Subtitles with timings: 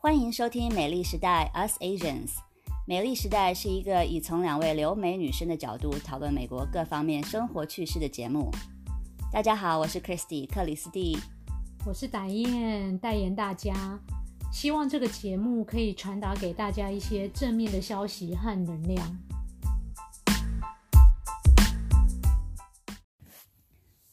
[0.00, 2.28] 欢迎收听《美丽时代 Us Asians》。
[2.86, 8.48] 美丽时代是一个以从两位留美女生的角度讨论美国各方面生活趣事的节目。
[9.32, 11.18] 大家好，我是 Christy 克里斯蒂。
[11.84, 13.98] 我是打燕，代言大家。
[14.52, 19.18] 希望这个节目可以传达给大家一些正面的消息和能量。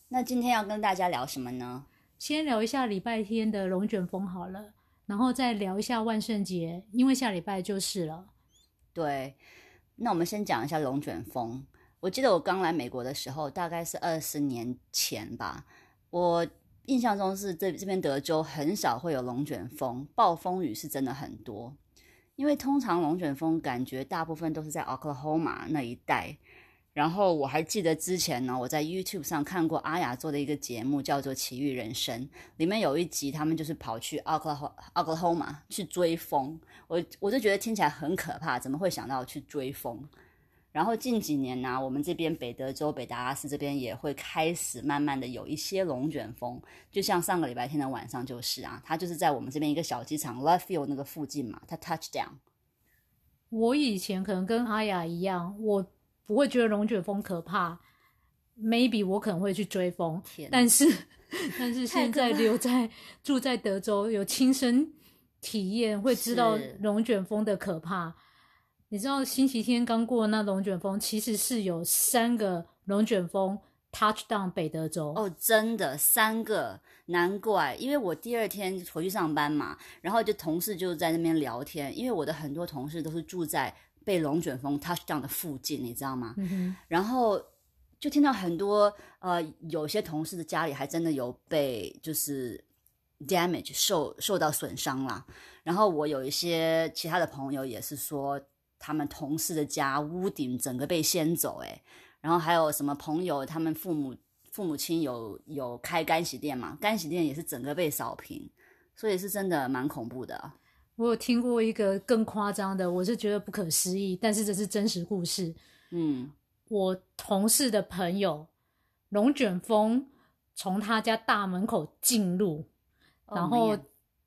[0.07, 1.85] 那今天要跟大家聊什么呢？
[2.17, 4.73] 先聊一下礼拜天的龙卷风好了，
[5.05, 8.27] 然后再聊一下万圣节，因为下礼拜就是了。
[8.93, 9.35] 对，
[9.95, 11.65] 那我们先讲一下龙卷风。
[11.99, 15.65] 我记得我刚来美国的时候，大概是二十年前吧。
[16.09, 16.47] 我
[16.85, 21.75] 印象中是这这边德州很少会有龙卷风，暴风雨是真的很多。
[22.35, 26.37] 因为通常龙卷风感觉大部分都是在 Oklahoma 那一带。
[26.95, 32.21] 然后我还记得之前呢，我在 YouTube 上看过阿雅做的一个节目，叫做《奇遇人生》，
[32.55, 40.07] 里面有一集他们就是跑去 Oklahoma 去追风，我我就觉得听起来很可怕，怎么会想到去追风？
[40.71, 52.29] 然后近几年呢，我们这边北德州北达拉斯这边也会开始慢慢的有一些龙卷风，就像上个礼拜天的晚上就是啊，它就是在我们这边一个小机场 Love Field 那个附近嘛，它 touch down。
[53.49, 55.85] 我以前可能跟阿雅一样，我。
[56.25, 57.79] 不会觉得龙卷风可怕
[58.59, 60.85] ，maybe 我可能会去追风，但是
[61.59, 62.89] 但是现在留在
[63.23, 64.91] 住在德州，有亲身
[65.41, 68.15] 体验，会知道龙卷风的可怕。
[68.89, 73.59] 你知道星期天刚过那龙卷风，其实是有三个龙卷风
[73.91, 75.11] touch down 北德州。
[75.15, 83.75] 哦，真的三个，难怪，因为我第二天回去上班嘛，然后就同事就在那边聊天，因为我的很多同事都是住在。
[84.05, 86.33] 被龙卷风 touch down 的附近，你知道吗？
[86.87, 87.41] 然后
[87.99, 92.63] 就听到很多呃，有些同事的家里还真的有被就是
[93.27, 95.25] damage 受受到损伤啦。
[95.63, 98.39] 然后我有一些其他的朋友也是说，
[98.77, 101.81] 他们同事的家屋顶整个被掀走，诶，
[102.21, 104.15] 然后还有什么朋友，他们父母
[104.51, 108.47] 父母亲有有开干洗店嘛，干洗店也是整个被扫平，
[108.95, 110.51] 所以是真的蛮恐怖的。
[110.95, 115.53] 我有听过一个更夸张的，我是觉得不可思议，但是这是真实故事。
[115.91, 116.31] 嗯，
[116.69, 118.47] 我同事的朋友，
[119.09, 120.07] 龙卷风
[120.53, 122.65] 从他家大门口进入，
[123.27, 123.77] 然后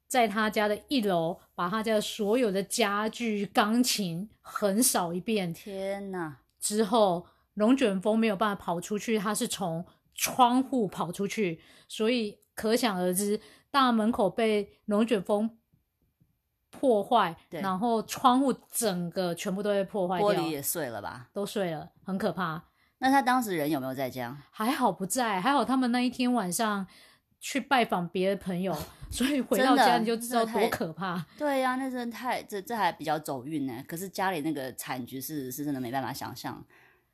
[0.06, 5.52] 在他家的一楼把他家所有的家具、钢琴横扫一遍。
[5.54, 6.38] 天哪！
[6.60, 9.84] 之后龙卷风没有办法跑出去，他是从
[10.14, 13.40] 窗户跑出去，所以可想而知，
[13.70, 15.57] 大门口被龙卷风。
[16.70, 21.28] 破坏，然后窗户整个全部都被破坏掉，玻璃也碎了吧？
[21.32, 22.62] 都碎了，很可怕。
[22.98, 24.36] 那他当时人有没有在家？
[24.50, 26.86] 还好不在，还好他们那一天晚上
[27.40, 28.76] 去拜访别的朋友，
[29.10, 31.24] 所以回到家你就知道多可怕。
[31.38, 33.84] 对呀，那真的太这这还比较走运呢。
[33.86, 36.62] 可是家里那个惨局是是真的没办法想象，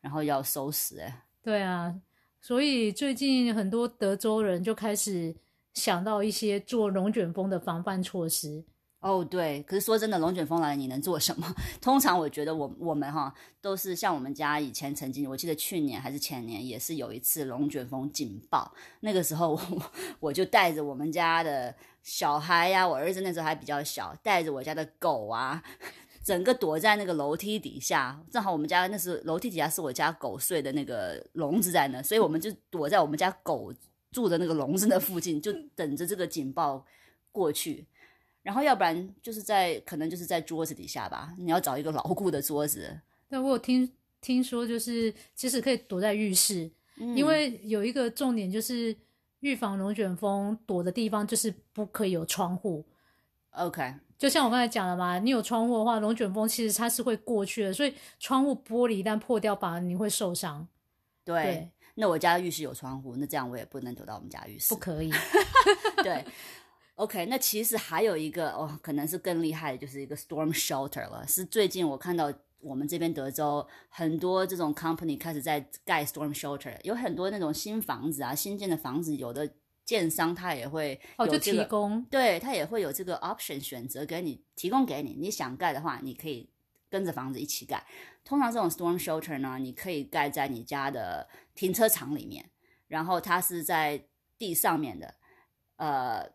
[0.00, 1.22] 然后要收拾哎。
[1.42, 1.94] 对啊，
[2.40, 5.36] 所以最近很多德州人就开始
[5.74, 8.64] 想到一些做龙卷风的防范措施。
[9.04, 11.46] 哦，对，可是说真的，龙卷风来了，你能做什么？
[11.78, 18.72] 通常我觉得，我我们哈都是像我们家以前曾经，我记得去年还是前年，也是有一次龙卷风警报。
[19.00, 19.82] 那个时候，我
[20.20, 25.62] 我就带着我们家的小孩呀，我儿子那时候还比较小，带着我家的狗啊，
[26.24, 28.18] 整个躲在那个楼梯底下。
[28.30, 33.70] 正好我们家那是楼梯底下是我家狗睡的那个笼子在那，所以我们就躲在我们家狗
[34.10, 36.82] 住的那个笼子那附近，就等着这个警报
[37.30, 37.86] 过去。
[38.44, 43.00] 然后要不然就是在可能就是在桌子底下吧，你要找一个牢固的桌子。
[43.26, 43.90] 但，我有听
[44.20, 46.70] 听说，就是其实可以躲在浴室，
[47.16, 48.94] 因为有一个重点就是
[49.40, 52.84] 预防龙卷风躲的地方就是不可以有窗户。
[53.52, 60.68] OK，就像我刚才讲的嘛，你有窗户的话，龙卷风其实它是会过去的，所以窗户玻璃一旦破掉，反而你会受伤。
[61.24, 64.74] 对，那我家浴室有窗户，那这样我也不能躲到我们家浴室。
[64.74, 65.10] 不可以。
[66.04, 66.22] 对。
[66.96, 71.26] OK，那其实还有一个哦，可能是更厉害的，就是一个 storm shelter 了。
[71.26, 79.52] 是最近我看到我们这边德州很多这种 company 开始在盖 storm shelter，有很多那种新房子啊，新建的房子，有的
[79.84, 86.48] 建商他也会哦，就提供，对他也会有这个 option 选择给你提供给你，你想盖的话，你可以
[86.88, 87.84] 跟着房子一起盖。
[88.24, 92.48] 通常这种 storm shelter 呢，你可以盖在你家的停车场里面，
[92.86, 94.06] 然后它是在
[94.38, 95.16] 地上面的，
[95.78, 96.32] 呃。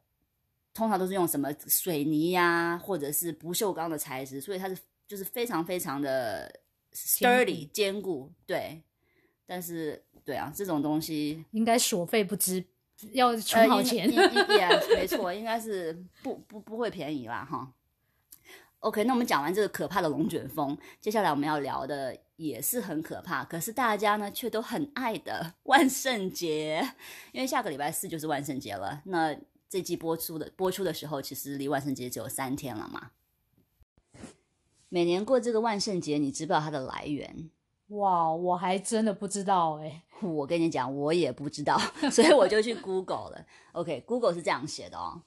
[0.80, 6.50] 通常都是用什么水泥呀，或者是不锈钢的材质，所以它是就是非常非常的
[6.94, 8.32] sturdy 坚固。
[8.46, 8.82] 对，
[9.46, 12.64] 但是对啊，这种东西应该所费不知，
[13.12, 14.10] 要存好钱。
[14.10, 15.92] 也没错，应该是
[16.24, 17.74] 不不不会便宜啦哈。
[18.80, 26.90] OK，那我们讲完这个可怕的龙卷风，接下来我们要聊的也是很可怕，可是大家呢却都很爱的万圣节，
[27.34, 29.02] 因为下个礼拜四就是万圣节了。
[29.04, 29.36] 那
[29.70, 33.12] 这季播出的播出的时候，其实离万圣节只有三天了嘛。
[34.90, 37.52] 每年过这个万圣节，你知不知道它的来源？
[37.90, 40.04] 哇，我还真的不知道哎。
[40.22, 41.80] 我跟你讲，我也不知道，
[42.12, 43.46] 所以我就去 Google 了。
[43.74, 45.22] OK，Google 是这样写的哦。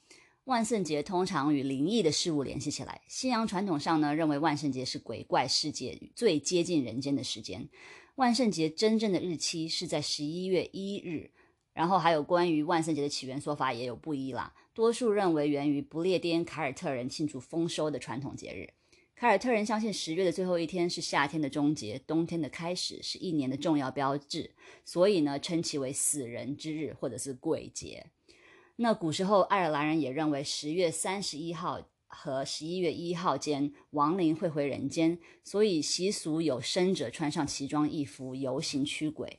[0.45, 3.01] 万圣节通常与灵异的事物联系起来。
[3.07, 7.69] 西洋传统上呢，认为万圣节是鬼怪世界最接近人间的时间。
[8.17, 11.31] 万圣节真正的日期是在十一月一日。
[11.73, 14.55] 然后还有关于万圣节的起源说法也有不一啦。
[14.75, 18.69] 多数认为源于不列颠凯尔特人庆祝丰收的传统节日。
[19.15, 24.51] 凯尔特人相信十月的最后一天是夏天的终结，冬天的开始，是一年的重要标志，
[24.85, 28.07] 所以呢，称其为死人之日或者是鬼节。
[28.77, 39.39] 那古时候，爱尔兰人也认为十月三十一号和十一月一号间亡灵会回人间，所以习俗有生者穿上奇装异服游行驱鬼。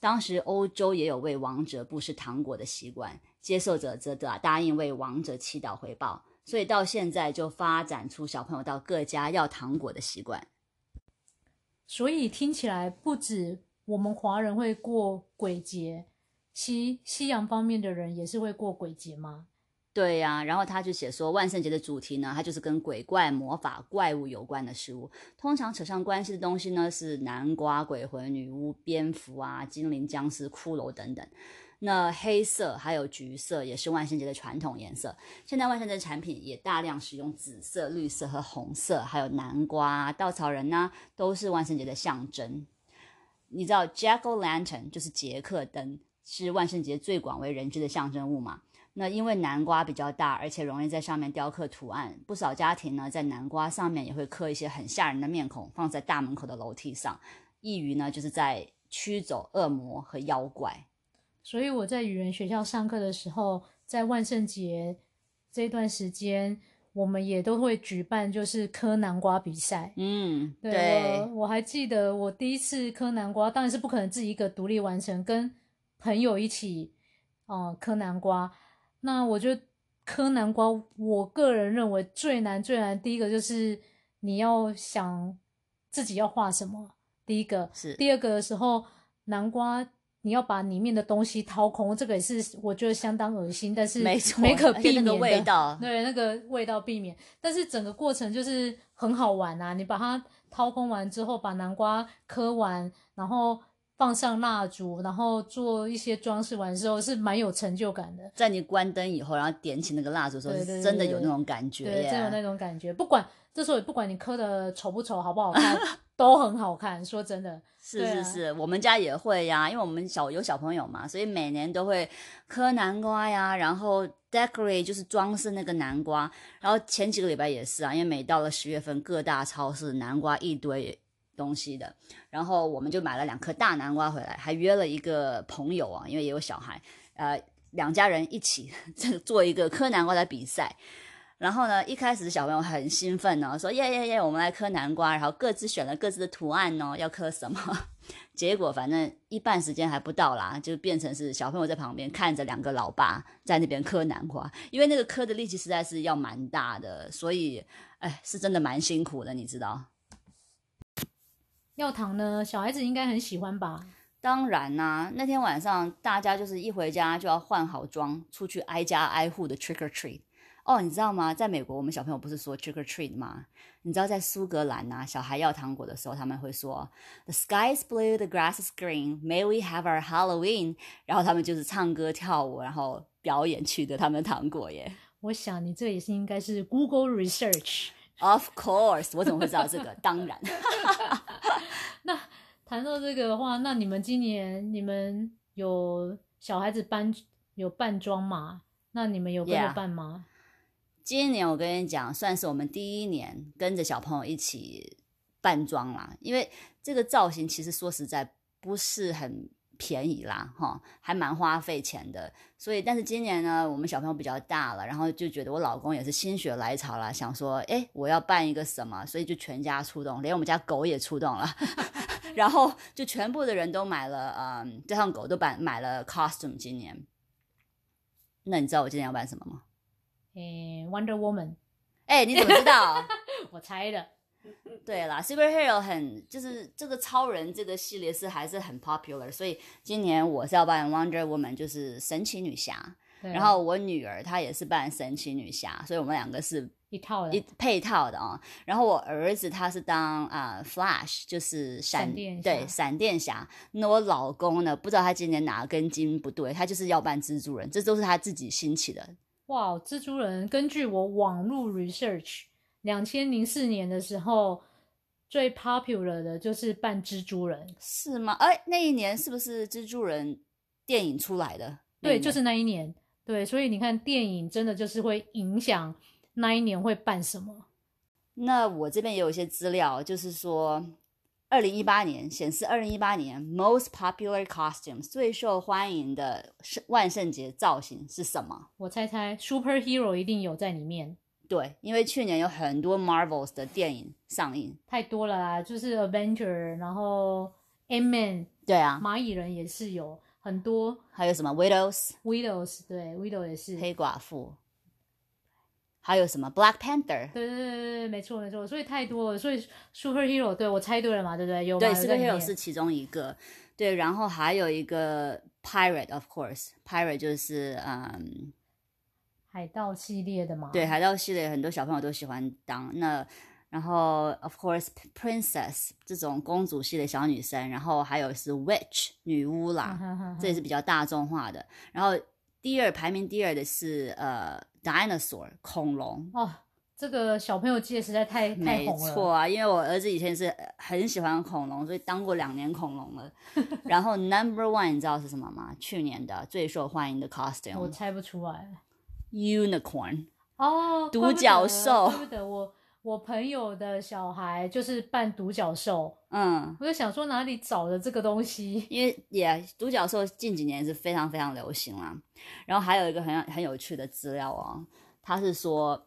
[0.00, 10.48] 当时欧洲也有为亡者布施糖果的习惯，接受者则答答应为亡者祈祷回报，所以到现在就发展出小朋友到各家要糖果的习惯。
[11.86, 16.06] 所以听起来不止我们华人会过鬼节。
[16.52, 19.46] 西西洋方面的人也是会过鬼节吗？
[20.00, 25.10] 对呀，然后他就写说，万圣节的主题呢，它就是跟鬼怪、魔法、怪物有关的事物。
[25.36, 31.26] 通常扯上关系的东西呢，是南瓜、鬼魂、女巫、蝙蝠啊、精灵、僵尸、骷髅等等。
[31.80, 35.14] 那黑色还有橘色也是万圣节的传统颜色。
[35.44, 42.66] 现在万圣节产品也大量使用紫色、绿色和红色，还有南瓜、稻草人呢，都是万圣节的象征。
[43.48, 46.00] 你知道 Jack O' Lantern 就是杰克灯。
[46.22, 48.60] 是万圣节最广为人知的象征物嘛？
[48.92, 57.18] 那因为南瓜比较大，而且容易在上面雕刻图案，不少家庭呢在南瓜上面也会刻一些很吓人的面孔，放在大门口的楼梯上，
[57.60, 60.86] 意于呢就是在驱走恶魔和妖怪。
[61.42, 64.96] 所以我在语言学校上课的时候，在万圣节
[65.52, 66.60] 这段时间，
[66.92, 69.92] 我们也都会举办就是磕南瓜比赛。
[69.96, 75.54] 嗯，对，我我还记得我第一次磕南瓜，当然是不可能自己一个独立完成，跟
[75.98, 76.92] 朋友一起，
[77.46, 78.52] 哦，磕南瓜。
[79.00, 79.62] 那我觉得
[80.04, 80.66] 磕南瓜，
[80.96, 83.00] 我个人认为最难最难。
[83.00, 83.80] 第一个就是
[84.20, 85.38] 你要想
[85.90, 86.90] 自己要画什么，
[87.24, 87.94] 第一个是。
[87.94, 88.84] 第二个的时候，
[89.24, 89.86] 南瓜
[90.22, 95.78] 你要把里面的东西掏空，这个也是我觉得相当恶心，但是没错，没可避免的味道。
[95.80, 99.72] 对，那个味道避免，但是整个过程就是很好玩啊！
[99.74, 103.58] 你把它掏空完之后，把南瓜磕完，然后。
[104.00, 108.22] 放上蜡烛，然后做一些装饰完之后，是蛮有成就感的。
[108.34, 112.94] 在你关灯以后，然后点起那个蜡烛的时候，真的有那种感觉，对，真有那种感觉。
[112.94, 115.78] 不管这时候，不管你磕的丑不丑，好不好看，
[116.16, 117.04] 都很好看。
[117.04, 122.08] 说真的，是是是，我们家也会呀，因为我们小有小朋友嘛，所以每年都会
[122.48, 126.20] 磕南瓜呀，然后 decorate 就是装饰那个南瓜。
[126.58, 130.98] 然后前几个礼拜也是啊，因为每到了十月份，各大超市南瓜一堆。
[131.40, 131.94] 东西的，
[132.28, 136.80] 然后我们就买了两颗大南瓜回来，还约了一个朋友啊，因为也有小孩，
[137.14, 138.70] 呃，两家人一起
[139.24, 140.76] 做一个磕南瓜的比赛。
[141.38, 147.58] 然后呢，一开始小朋友很兴奋呢，说耶耶耶，我们来磕南瓜，然后各自选了各自的图案哦，要磕什么？
[148.36, 157.64] 结果反正一半时间还不到啦，就变成是小朋友在旁边看着两个老爸在那边磕南瓜，因为那个磕的力气实在是要蛮大的，所以
[158.00, 159.82] 哎，是真的蛮辛苦的，你知道。
[161.80, 163.80] 要糖呢，小孩子应该很喜欢吧？
[164.20, 170.20] 当然啦，那天晚上大家就是一回家就要换好妆，出去挨家挨户的 trick or treat。
[170.64, 171.32] 哦，你知道吗？
[171.32, 173.46] 在美国，我们小朋友不是说 trick or treat 吗？
[173.80, 176.86] 你知道在苏格兰呐，小孩要糖果的时候，他们会说
[177.24, 180.76] The sky is blue, the grass is green, May we have our Halloween？
[181.06, 184.92] 然后他们就是唱歌跳舞，然后表演取得他们的糖果耶。
[185.20, 187.88] 我想你这也是应该是 Google research。
[188.18, 189.94] Of course，我怎么会知道这个？
[190.02, 190.38] 当然。
[192.70, 197.12] 那谈到这个的话，那你们今年你们有小孩子扮
[197.56, 198.62] 有扮装吗？
[198.92, 200.24] 那你们有跟着扮吗？
[201.02, 204.96] 今年我跟你讲，算是我们第一年跟着小朋友一起
[205.40, 206.16] 扮装啦。
[206.20, 206.48] 因为
[206.80, 209.50] 这个造型其实说实在不是很。
[209.82, 212.30] 便宜啦，哈，还蛮花费钱的。
[212.58, 221.48] 所以，但是今年呢，我们小朋友比较大了，然后就觉得我老公也是心血来潮了，想说，哎，我要办一个什么，所以就全家出动，连我们家狗也出动了，
[222.34, 226.56] 然后就全部的人都买了，嗯，这趟狗都办买了 costume。
[226.56, 227.06] 今年，
[228.44, 229.62] 那你知道我今年要办什么吗？
[230.34, 231.54] 诶，Wonder Woman。
[232.06, 233.04] 哎，你怎么知道？
[233.50, 234.06] 我猜的。
[234.86, 242.96] 对啦，superhero 很就是这个超人这个系列是还是很 popular，所以今年我是要扮 Wonder Woman，就是神奇女侠。
[243.20, 248.40] 然后我女儿她也是扮神奇女侠，所以我们两个是一套一配套的啊。
[248.64, 253.48] 然后我儿子他是当啊 Flash，就是闪电对闪电侠。
[253.72, 259.08] 那我老公呢，不知道他今年哪根筋不对，他就是要扮蜘蛛人，这都是他自己兴起的。
[259.46, 262.42] 哇，蜘蛛人根据我网络 research。
[262.82, 264.62] 两千零四年的时候，
[265.28, 268.32] 最 popular 的就是扮蜘蛛人，是吗？
[268.40, 270.40] 哎，那一年是不是蜘蛛人
[270.86, 271.78] 电影出来的？
[272.00, 272.94] 对，就是那一年。
[273.22, 275.94] 对，所以你看，电影真的就是会影响
[276.34, 277.66] 那一年会办什么。
[278.34, 280.84] 那我这边也有一些资料，就是说，
[281.48, 288.70] 二零一八年显示，二零一八年 most popular costumes 最受欢迎的圣万圣节造型是什么？
[288.78, 291.16] 我猜猜，superhero 一定有在里面。
[291.48, 297.50] 对，因为去年有很多 Marvels 的电影上映，太多了啦，就是 Avenger，然后
[297.88, 303.76] a Man，对啊，蚂蚁人也是有很多，还有什么？Widows，Widows，对，Widow 也是。
[303.78, 304.54] 黑寡妇，
[306.00, 311.64] 还有什么 Black Panther，对对对对，没错没错，所以太多了，所以 Superhero，对我猜对了嘛，对不对？
[311.66, 313.36] 有对，Superhero 是其中一个，
[313.76, 318.52] 对，然后还有一个 Pirate，of course，Pirate 就是嗯。
[319.52, 322.88] 海盗系列的嘛，对，海盗系列很多小朋友都喜欢当。
[323.00, 323.26] 那，
[323.68, 329.98] 然后 of course princess 这种公主系的小女生，然后还有是 witch 女巫啦，
[330.40, 331.66] 这也是比较大众化的。
[331.90, 332.16] 然后
[332.62, 336.50] 第二排名第二的是呃 dinosaur 恐龙哦，
[336.96, 339.06] 这个小朋友记得实在太太红了。
[339.06, 343.30] 没错啊，因为我儿子以前是很喜欢恐龙，所以当过两年恐龙了。
[343.84, 345.74] 然后 number one 你知道是什么吗？
[345.78, 348.68] 去年的最受欢迎的 costume，我猜不出来。
[349.32, 352.12] Unicorn 哦，独角兽。
[352.18, 356.16] 对的，我我朋友的小孩就是扮独角兽。
[356.28, 358.86] 嗯，我就想说哪里找的这个东西？
[358.90, 362.16] 因为也独角兽近几年是非常非常流行啦。
[362.66, 364.86] 然后还有一个很很有趣的资料哦，
[365.22, 366.06] 他是说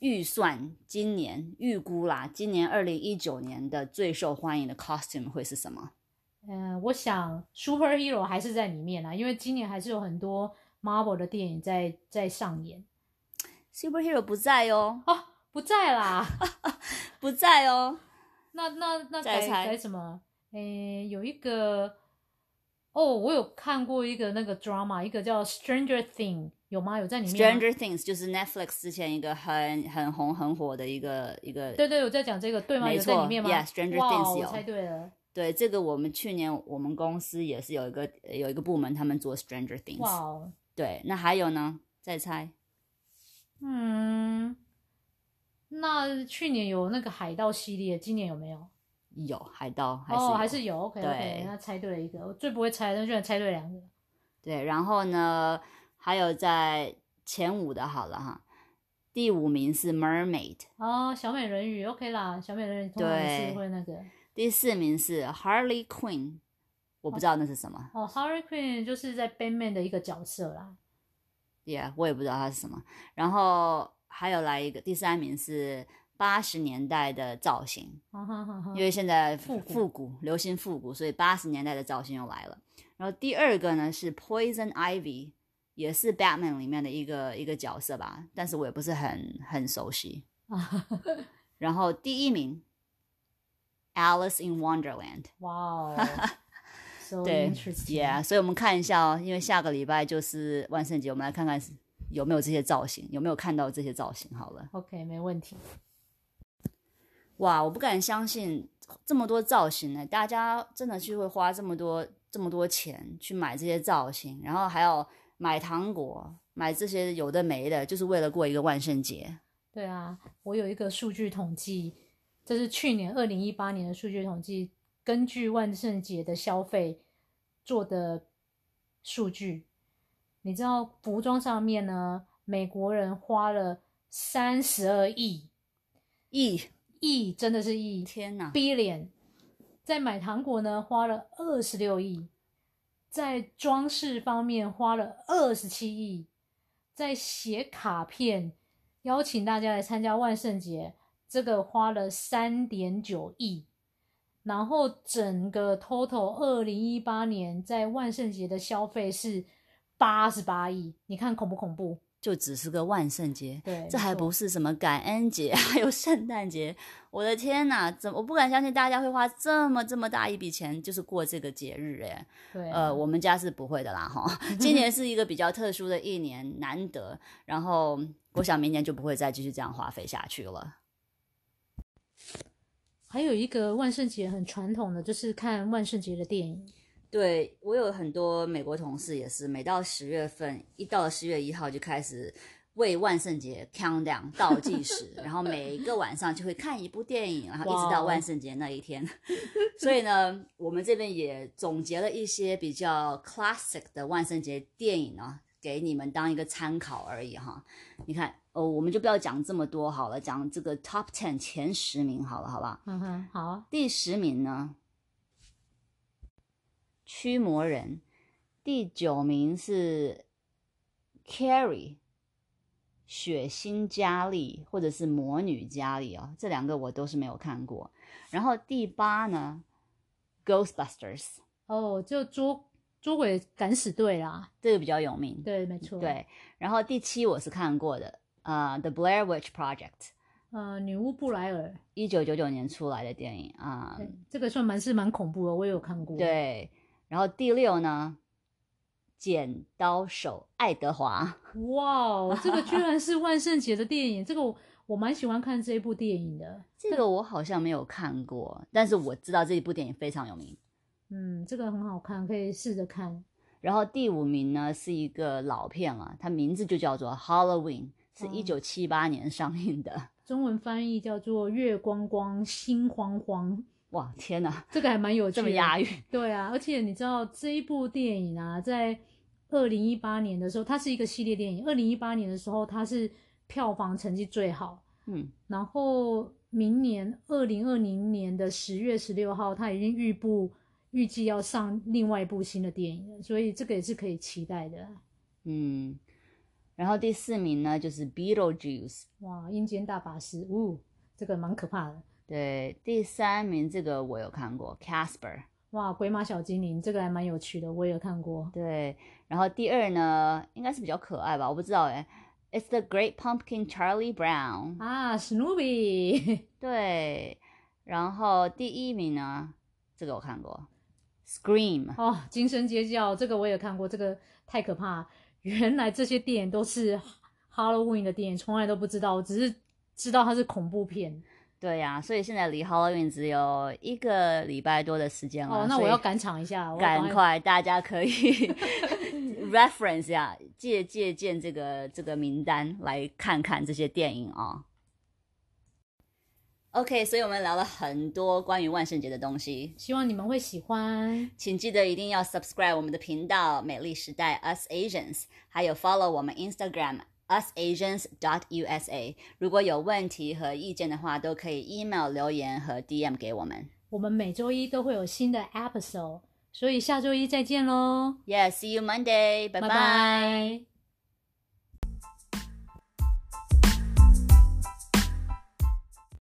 [0.00, 5.90] 预算今年预估啦，今年二零一九年的最受欢迎的 costume 会是什么？
[6.48, 10.54] 嗯，我想 superhero 还是在里面啦，因为今年还是有很多。
[10.80, 12.84] Marvel 的电影在在上演
[13.74, 16.24] ，Superhero 不在哦，哦，不在啦，
[17.20, 17.98] 不在哦，
[18.52, 20.20] 那那那改改什么？
[20.52, 21.96] 诶，有一个
[22.92, 26.98] 哦，我有看过一个那个 drama，一个叫 Stranger Things，有吗？
[26.98, 32.92] 有在里面？Stranger Things 就是 Netflix 之前一个很很红很火的一个一个，对对，有在讲这个，对吗？
[32.92, 35.12] 有在里面吗？Yeah，Stranger Things 有，猜对了。
[35.34, 39.98] 对，这个我们去年我们公司也是有一个有一个部门，他们做 Stranger Things。
[40.00, 40.50] 哇。
[40.74, 41.80] 对，那还有呢？
[42.00, 42.50] 再猜。
[43.60, 44.56] 嗯，
[45.68, 48.68] 那去年有那个海盗系列，今年有没有？
[49.26, 50.78] 有海盗，还是还是有。
[50.78, 53.80] OK OK，那猜对了一个，我最不会猜，但居然猜对两个。
[54.42, 55.60] 对，然后呢，
[55.96, 56.94] 还有在
[57.24, 58.42] 前五的，好了哈，
[59.12, 60.58] 第五名是 Mermaid。
[60.76, 63.98] 哦，小美人鱼，OK 啦，小美人鱼通常是会那个。
[64.34, 66.38] 第四名是 Harley Quinn。
[67.00, 70.74] 我不知道那是什么哦，Harley Quinn 就是在 Batman 的一个角色啦。
[71.64, 72.82] Yeah，我也不知道它是什么。
[73.14, 75.86] 然后还有来一个第三名是
[76.16, 78.00] 八十年代的造型，
[78.74, 82.58] 因为现在复复古流行复古，所以八十年代的造型又来了。
[82.96, 85.30] 然后第二个呢是 Poison Ivy，
[85.74, 90.24] 也是 Batman 里面的一个一个角色吧，但是我也不是很很熟悉。
[91.58, 92.62] 然后第一名
[93.94, 95.96] Alice in Wonderland，哇哦！
[97.24, 97.50] 对
[97.86, 101.60] ，Yeah，所以我们看一下哦，因为下个礼拜就是万圣节，我们来看看
[102.10, 104.30] 有没有这些造型，有没有看到这些造型。
[104.36, 105.56] 好了，OK，没问题。
[107.38, 108.68] 哇，我不敢相信
[109.04, 119.38] 这么多造型呢，大家真的去会花这么多这么多钱去买这些造型，然后还要买糖果，买这些有的没的，就是为了过一个万圣节。
[119.70, 121.94] 对啊，我有一个数据统计，
[122.44, 124.72] 这是去年二零一八年的数据统计。
[125.04, 127.00] 根据万圣节的消费
[127.64, 128.26] 做的
[129.02, 129.67] 数据，
[130.48, 135.46] 你知道服装上面呢，美国人花了三十二亿
[136.30, 136.58] 亿。
[137.00, 139.08] 亿，真的是亿，天哪！billion，
[139.84, 142.26] 在买糖果呢花了二十六亿，
[143.10, 146.26] 在装饰方面花了二十七亿，
[146.94, 148.52] 在写卡片
[149.02, 150.94] 邀请大家来参加万圣节，
[151.28, 153.66] 这个花了三点九亿。
[154.42, 159.44] 然后整个 total 二零一八年在万圣节的消费是
[159.98, 161.98] 八十八亿，你看恐不恐怖？
[162.20, 166.74] 就只是个万圣节，对，这还不是什么感恩节， 还有圣诞节。
[167.10, 172.26] 我的天哪，怎么我不敢相信大家会花这么这么大一笔钱，就是过这个节日哎。
[172.52, 174.36] 对，呃，我们家是不会的啦哈。
[174.58, 177.16] 今年是一个比较特殊的一年，难得。
[177.44, 177.96] 然后
[178.32, 180.78] 我想明年就不会再继续这样花费下去了。
[183.06, 186.66] 还有一个万圣节很传统的，就是看万圣节的电影。
[187.10, 192.32] 对我有很多美国同事也是，每到十月份，一到了十月一号就开始
[192.74, 199.08] 为万圣节 count down 倒计时，然后每一个晚上就会看一部电影，然后一直到万圣节那一天。
[199.80, 207.64] 所以呢，我们这边也总结了一些比较 classic 的万圣节电影呢，给你们当一个参考而已哈。
[208.06, 212.80] 你看，哦，我们就不要讲这么多好了，讲这个 top ten 前十名好了，好不好？
[212.86, 213.62] 嗯哼，好。
[213.70, 214.74] 第十名呢？
[217.10, 218.02] 驱魔人，
[218.62, 220.26] 第九名是
[221.26, 221.96] Carrie，
[223.06, 227.90] 血腥佳丽或者是魔女佳丽哦，这两个我都是没有看过。
[228.28, 229.64] 然后第八呢
[230.44, 232.62] ，Ghostbusters，哦，就捉
[233.00, 235.42] 捉鬼敢死队啦，这个比较有名。
[235.42, 235.98] 对，没错。
[235.98, 236.26] 对，
[236.58, 240.10] 然后第七我是看过的，呃，The Blair Witch Project，
[240.50, 243.98] 呃，女巫布莱尔，一九九九年出来的电影啊，
[244.28, 246.14] 这个算蛮是蛮恐怖的，我也有看过。
[246.18, 246.70] 对。
[247.08, 248.16] 然后第六呢，
[249.18, 251.38] 剪刀手爱德华。
[251.70, 256.62] 哇，这个居 然是万圣节的电影，这个我我蛮喜欢看这一部电影的。
[256.76, 260.56] 这个我好像没有看过，但是我知道这一部电影非常有名。
[261.08, 263.24] 嗯，这个很好看，可以试着看。
[263.60, 273.64] 然后第五名呢是一个老片了，它名字就叫做 Halloween，是一九七八年上映的，中文翻译叫做月光光心慌慌。
[273.90, 275.86] 哇天哪，这个还蛮有趣，这么押韵。
[276.10, 278.98] 对啊，而且你知道这一部电影啊，在
[279.48, 281.66] 二零一八年的时候，它是一个系列电影。
[281.66, 283.10] 二零一八年的时候，它是
[283.46, 284.84] 票房成绩最好。
[285.06, 290.52] 嗯，然后明年二零二零年的十月十六号，它已经预布
[290.90, 294.86] 预计要上另外一部新的电影，所以这个也是可以期待的。
[295.44, 295.98] 嗯，
[296.76, 300.78] 然后第四名呢就是 Beetlejuice，哇，阴间大法师，呜，
[301.16, 302.02] 这个蛮可怕的。
[302.28, 308.50] 对，第三名这个我有看过，Casper，哇，鬼马小精灵，这个还蛮有趣的，我也有看过。
[308.52, 308.94] 对，
[309.28, 312.06] 然后第二呢，应该是比较可爱吧，我不知道哎
[312.52, 317.38] ，It's the Great Pumpkin Charlie Brown 啊，Snoopy， 对，
[317.84, 319.54] 然后第一名呢，
[319.96, 320.68] 这个我看过
[321.26, 325.08] ，Scream，哦，惊声尖叫，这个我也看过，这个太可怕，
[325.40, 327.00] 原来这些电影都是
[327.54, 329.54] Halloween 的电影，从来都不知道，我只是
[329.96, 331.22] 知道它是恐怖片。
[331.60, 335.62] 对呀，所以现在离 Halloween 只有一个礼拜多的时间了。
[335.62, 338.10] 哦，那我要赶场一下，赶快，大家可以
[339.50, 344.64] reference 呀，借借鉴这个这个名单来看看这些电影啊。
[346.72, 351.28] OK，所以我们聊了很多关于万圣节的东西，希望你们会喜欢。
[351.36, 357.00] 请记得一定要 subscribe 我们的频道“美丽时代 Us Asians”，还有 follow 我们 Instagram。
[357.28, 363.68] usasians.dot.usa，如果有问题和意见的话，都可以 email 留言和 DM 给我们。
[363.90, 366.20] 我们每周一都会有新的 episode，
[366.52, 368.16] 所以下周一再见喽。
[368.26, 370.67] Yeah，see you Monday，拜拜。